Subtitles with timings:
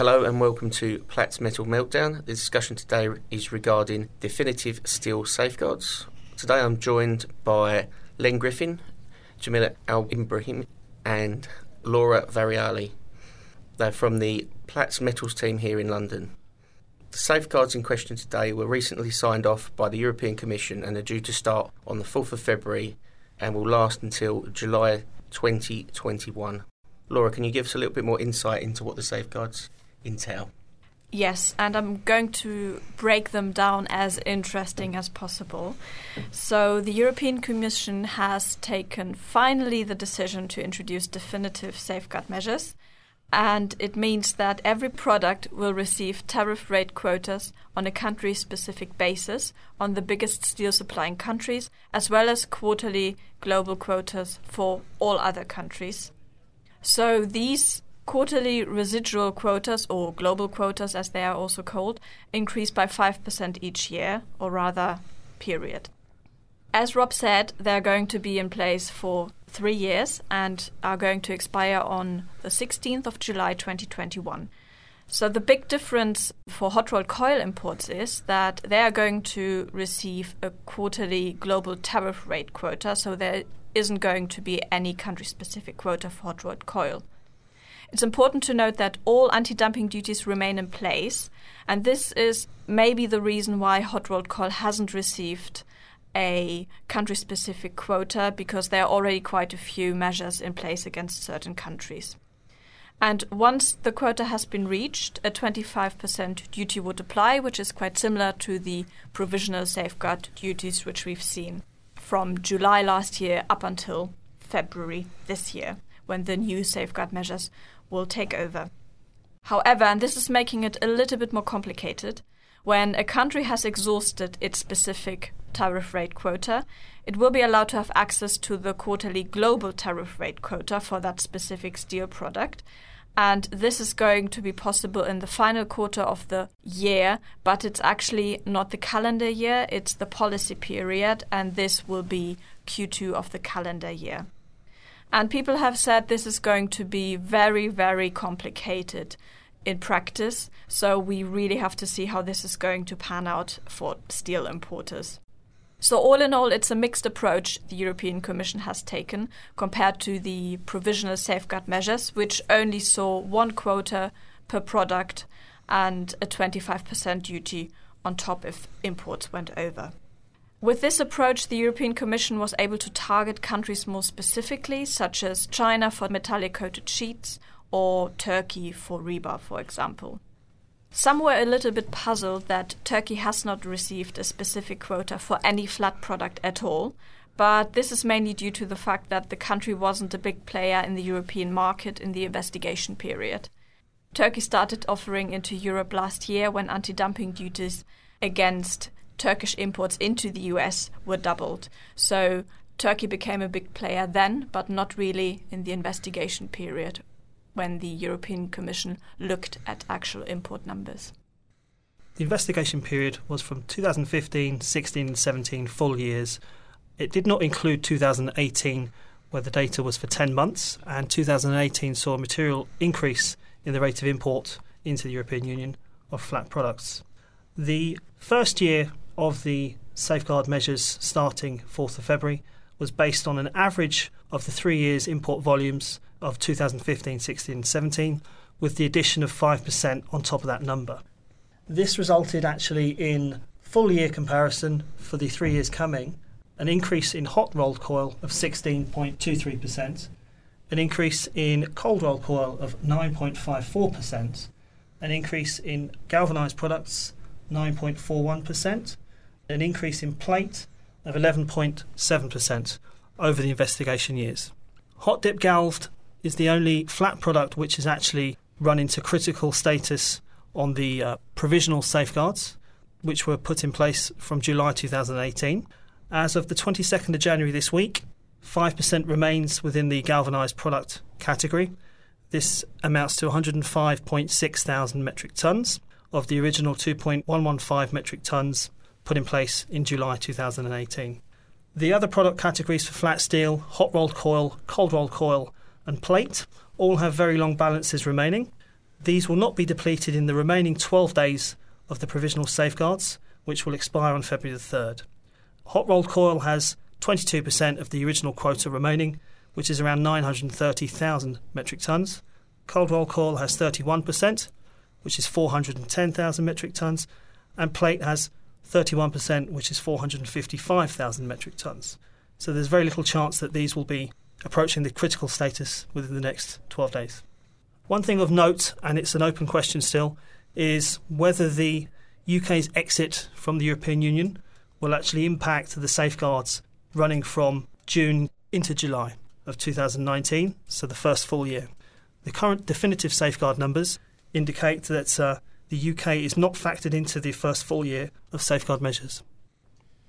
[0.00, 2.24] Hello and welcome to Platts Metal Meltdown.
[2.24, 6.06] The discussion today is regarding definitive steel safeguards.
[6.38, 8.80] Today I'm joined by Len Griffin,
[9.38, 10.64] Jamila Al Ibrahim,
[11.04, 11.46] and
[11.82, 12.92] Laura Variali.
[13.76, 16.30] They're from the Platts Metals team here in London.
[17.10, 21.02] The safeguards in question today were recently signed off by the European Commission and are
[21.02, 22.96] due to start on the 4th of February
[23.38, 26.64] and will last until July 2021.
[27.10, 29.68] Laura, can you give us a little bit more insight into what the safeguards
[31.12, 35.74] Yes, and I'm going to break them down as interesting as possible.
[36.30, 42.76] So, the European Commission has taken finally the decision to introduce definitive safeguard measures,
[43.32, 48.96] and it means that every product will receive tariff rate quotas on a country specific
[48.96, 55.18] basis on the biggest steel supplying countries, as well as quarterly global quotas for all
[55.18, 56.12] other countries.
[56.82, 62.00] So, these quarterly residual quotas, or global quotas as they are also called,
[62.32, 64.98] increase by 5% each year, or rather,
[65.38, 65.88] period.
[66.74, 71.20] As Rob said, they're going to be in place for three years and are going
[71.20, 74.48] to expire on the 16th of July 2021.
[75.06, 79.68] So, the big difference for hot rolled coil imports is that they are going to
[79.72, 85.26] receive a quarterly global tariff rate quota, so there isn't going to be any country
[85.26, 87.04] specific quota for hot rolled coil.
[87.92, 91.28] It's important to note that all anti dumping duties remain in place,
[91.66, 95.64] and this is maybe the reason why hot rolled coil hasn't received
[96.14, 101.22] a country specific quota because there are already quite a few measures in place against
[101.22, 102.16] certain countries.
[103.00, 107.96] And once the quota has been reached, a 25% duty would apply, which is quite
[107.96, 111.62] similar to the provisional safeguard duties which we've seen
[111.96, 117.50] from July last year up until February this year, when the new safeguard measures
[117.90, 118.70] will take over.
[119.44, 122.22] However, and this is making it a little bit more complicated,
[122.62, 126.64] when a country has exhausted its specific tariff rate quota,
[127.06, 131.00] it will be allowed to have access to the quarterly global tariff rate quota for
[131.00, 132.62] that specific steel product.
[133.16, 137.64] And this is going to be possible in the final quarter of the year, but
[137.64, 143.12] it's actually not the calendar year, it's the policy period, and this will be Q2
[143.12, 144.26] of the calendar year.
[145.12, 149.16] And people have said this is going to be very, very complicated
[149.64, 150.50] in practice.
[150.68, 154.46] So we really have to see how this is going to pan out for steel
[154.46, 155.20] importers.
[155.82, 160.18] So, all in all, it's a mixed approach the European Commission has taken compared to
[160.18, 164.12] the provisional safeguard measures, which only saw one quota
[164.46, 165.24] per product
[165.70, 167.70] and a 25% duty
[168.04, 169.92] on top if imports went over.
[170.60, 175.46] With this approach, the European Commission was able to target countries more specifically, such as
[175.46, 177.40] China for metallic coated sheets
[177.70, 180.20] or Turkey for rebar, for example.
[180.90, 185.38] Some were a little bit puzzled that Turkey has not received a specific quota for
[185.42, 186.94] any flat product at all,
[187.36, 190.80] but this is mainly due to the fact that the country wasn't a big player
[190.80, 193.48] in the European market in the investigation period.
[194.12, 197.84] Turkey started offering into Europe last year when anti dumping duties
[198.20, 198.90] against
[199.20, 201.68] Turkish imports into the US were doubled.
[201.94, 202.44] So
[202.78, 207.00] Turkey became a big player then, but not really in the investigation period
[207.52, 211.12] when the European Commission looked at actual import numbers.
[212.14, 216.40] The investigation period was from 2015, 16, and 17 full years.
[216.96, 218.90] It did not include 2018,
[219.30, 223.36] where the data was for 10 months, and 2018 saw a material increase
[223.66, 225.76] in the rate of import into the European Union
[226.10, 227.04] of flat products.
[227.58, 232.42] The first year of the safeguard measures starting 4th of February
[232.78, 237.66] was based on an average of the three years import volumes of 2015, 16, and
[237.66, 238.22] 17,
[238.60, 241.00] with the addition of 5% on top of that number.
[241.68, 246.18] This resulted actually in full year comparison for the three years coming,
[246.58, 250.08] an increase in hot rolled coil of 16.23%,
[250.70, 254.48] an increase in cold rolled coil of 9.54%,
[255.02, 257.12] an increase in galvanized products
[257.50, 258.96] 9.41%,
[259.50, 260.66] an increase in plate
[261.04, 262.78] of 11.7%
[263.18, 264.52] over the investigation years.
[264.98, 265.88] Hot dip galved
[266.22, 270.20] is the only flat product which has actually run into critical status
[270.54, 272.56] on the uh, provisional safeguards,
[273.02, 275.66] which were put in place from July 2018.
[276.10, 278.02] As of the 22nd of January this week,
[278.44, 281.72] 5% remains within the galvanised product category.
[282.30, 285.80] This amounts to 105.6 thousand metric tonnes
[286.12, 288.70] of the original 2.115 metric tonnes
[289.10, 291.20] put in place in July 2018.
[291.74, 295.52] The other product categories for flat steel, hot rolled coil, cold rolled coil,
[295.84, 296.46] and plate
[296.78, 298.52] all have very long balances remaining.
[299.02, 301.56] These will not be depleted in the remaining 12 days
[301.88, 305.02] of the provisional safeguards, which will expire on February the 3rd.
[305.66, 309.18] Hot rolled coil has 22% of the original quota remaining,
[309.54, 312.22] which is around 930,000 metric tonnes.
[312.68, 314.50] Cold rolled coil has 31%,
[315.02, 317.08] which is 410,000 metric tonnes,
[317.56, 318.30] and plate has
[318.70, 321.96] 31%, which is 455,000 metric tonnes.
[322.38, 324.12] So there's very little chance that these will be
[324.44, 327.22] approaching the critical status within the next 12 days.
[327.86, 330.16] One thing of note, and it's an open question still,
[330.54, 331.88] is whether the
[332.30, 334.38] UK's exit from the European Union
[334.80, 336.62] will actually impact the safeguards
[336.94, 339.14] running from June into July
[339.46, 341.68] of 2019, so the first full year.
[342.24, 343.98] The current definitive safeguard numbers
[344.32, 345.40] indicate that uh,
[345.70, 349.22] the UK is not factored into the first full year of safeguard measures.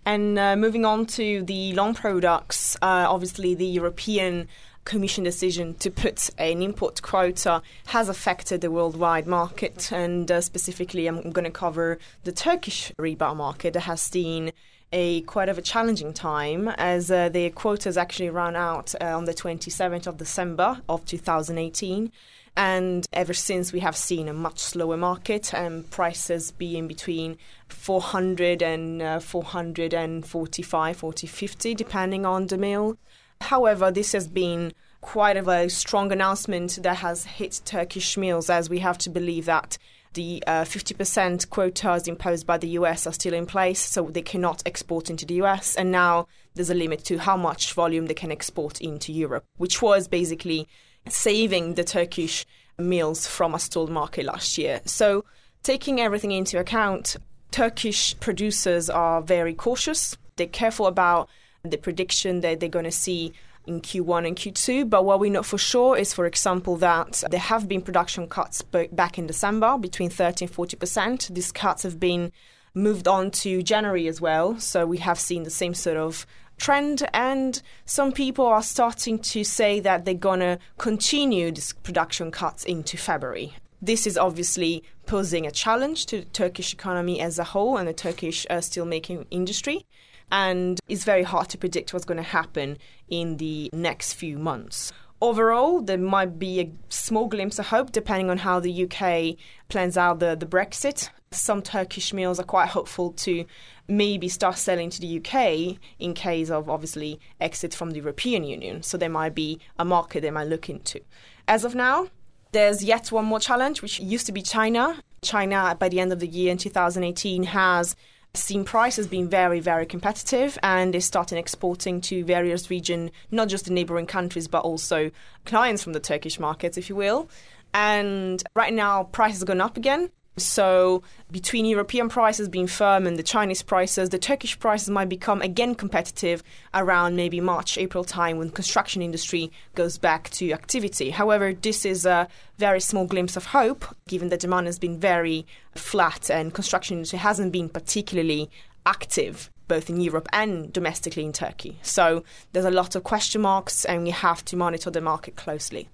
[0.06, 4.48] And uh, moving on to the long products, uh, obviously the European
[4.84, 11.06] Commission decision to put an import quota has affected the worldwide market, and uh, specifically,
[11.06, 14.52] I'm going to cover the Turkish rebar market that has seen
[14.92, 19.26] a quite of a challenging time as uh, the quotas actually ran out uh, on
[19.26, 22.12] the 27th of December of 2018
[22.58, 27.38] and ever since we have seen a much slower market and prices being between
[27.70, 32.98] 400 and uh, 445 4050 depending on the mill
[33.42, 38.70] however this has been quite of a strong announcement that has hit turkish mills as
[38.70, 39.78] we have to believe that
[40.14, 44.62] the uh, 50% quotas imposed by the US are still in place, so they cannot
[44.66, 45.76] export into the US.
[45.76, 49.82] And now there's a limit to how much volume they can export into Europe, which
[49.82, 50.68] was basically
[51.08, 52.46] saving the Turkish
[52.78, 54.82] meals from a stalled market last year.
[54.86, 55.26] So,
[55.64, 57.18] taking everything into account,
[57.52, 60.18] Turkish producers are very cautious.
[60.38, 61.30] They're careful about
[61.64, 63.34] the prediction that they're going to see
[63.68, 64.90] in Q1 and Q2.
[64.90, 68.62] But what we know for sure is, for example, that there have been production cuts
[68.62, 71.34] back in December between 30 and 40%.
[71.34, 72.32] These cuts have been
[72.74, 74.58] moved on to January as well.
[74.60, 76.26] So we have seen the same sort of
[76.62, 82.30] trend, and some people are starting to say that they're going to continue these production
[82.32, 83.56] cuts into February.
[83.82, 87.94] This is obviously posing a challenge to the Turkish economy as a whole and the
[87.94, 89.86] Turkish uh, steelmaking industry.
[90.32, 92.78] And it's very hard to predict what's going to happen
[93.10, 94.94] in the next few months.
[95.20, 99.36] Overall, there might be a small glimpse of hope depending on how the UK
[99.68, 101.10] plans out the, the Brexit.
[101.32, 103.46] Some Turkish mills are quite hopeful to
[103.92, 108.82] maybe start selling to the UK in case of obviously exit from the European Union.
[108.82, 111.02] So there might be a market they might look into.
[111.48, 112.08] As of now,
[112.54, 115.04] there's yet one more challenge, which used to be China.
[115.22, 117.96] China, by the end of the year in 2018, has
[118.34, 123.66] seen prices being very, very competitive and is starting exporting to various regions, not just
[123.66, 125.12] the neighboring countries, but also
[125.46, 127.30] clients from the Turkish markets, if you will.
[127.74, 130.12] And right now, prices are going up again.
[130.38, 135.42] So, between European prices being firm and the Chinese prices, the Turkish prices might become
[135.42, 136.42] again competitive
[136.74, 141.10] around maybe March, April time when construction industry goes back to activity.
[141.10, 145.46] However, this is a very small glimpse of hope, given that demand has been very
[145.76, 148.50] flat and construction industry hasn't been particularly
[148.86, 151.78] active both in Europe and domestically in Turkey.
[151.82, 155.88] So, there's a lot of question marks, and we have to monitor the market closely.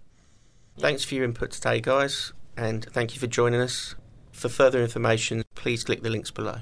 [0.79, 3.96] Thanks for your input today, guys, and thank you for joining us.
[4.38, 6.60] For further information, please click the links below.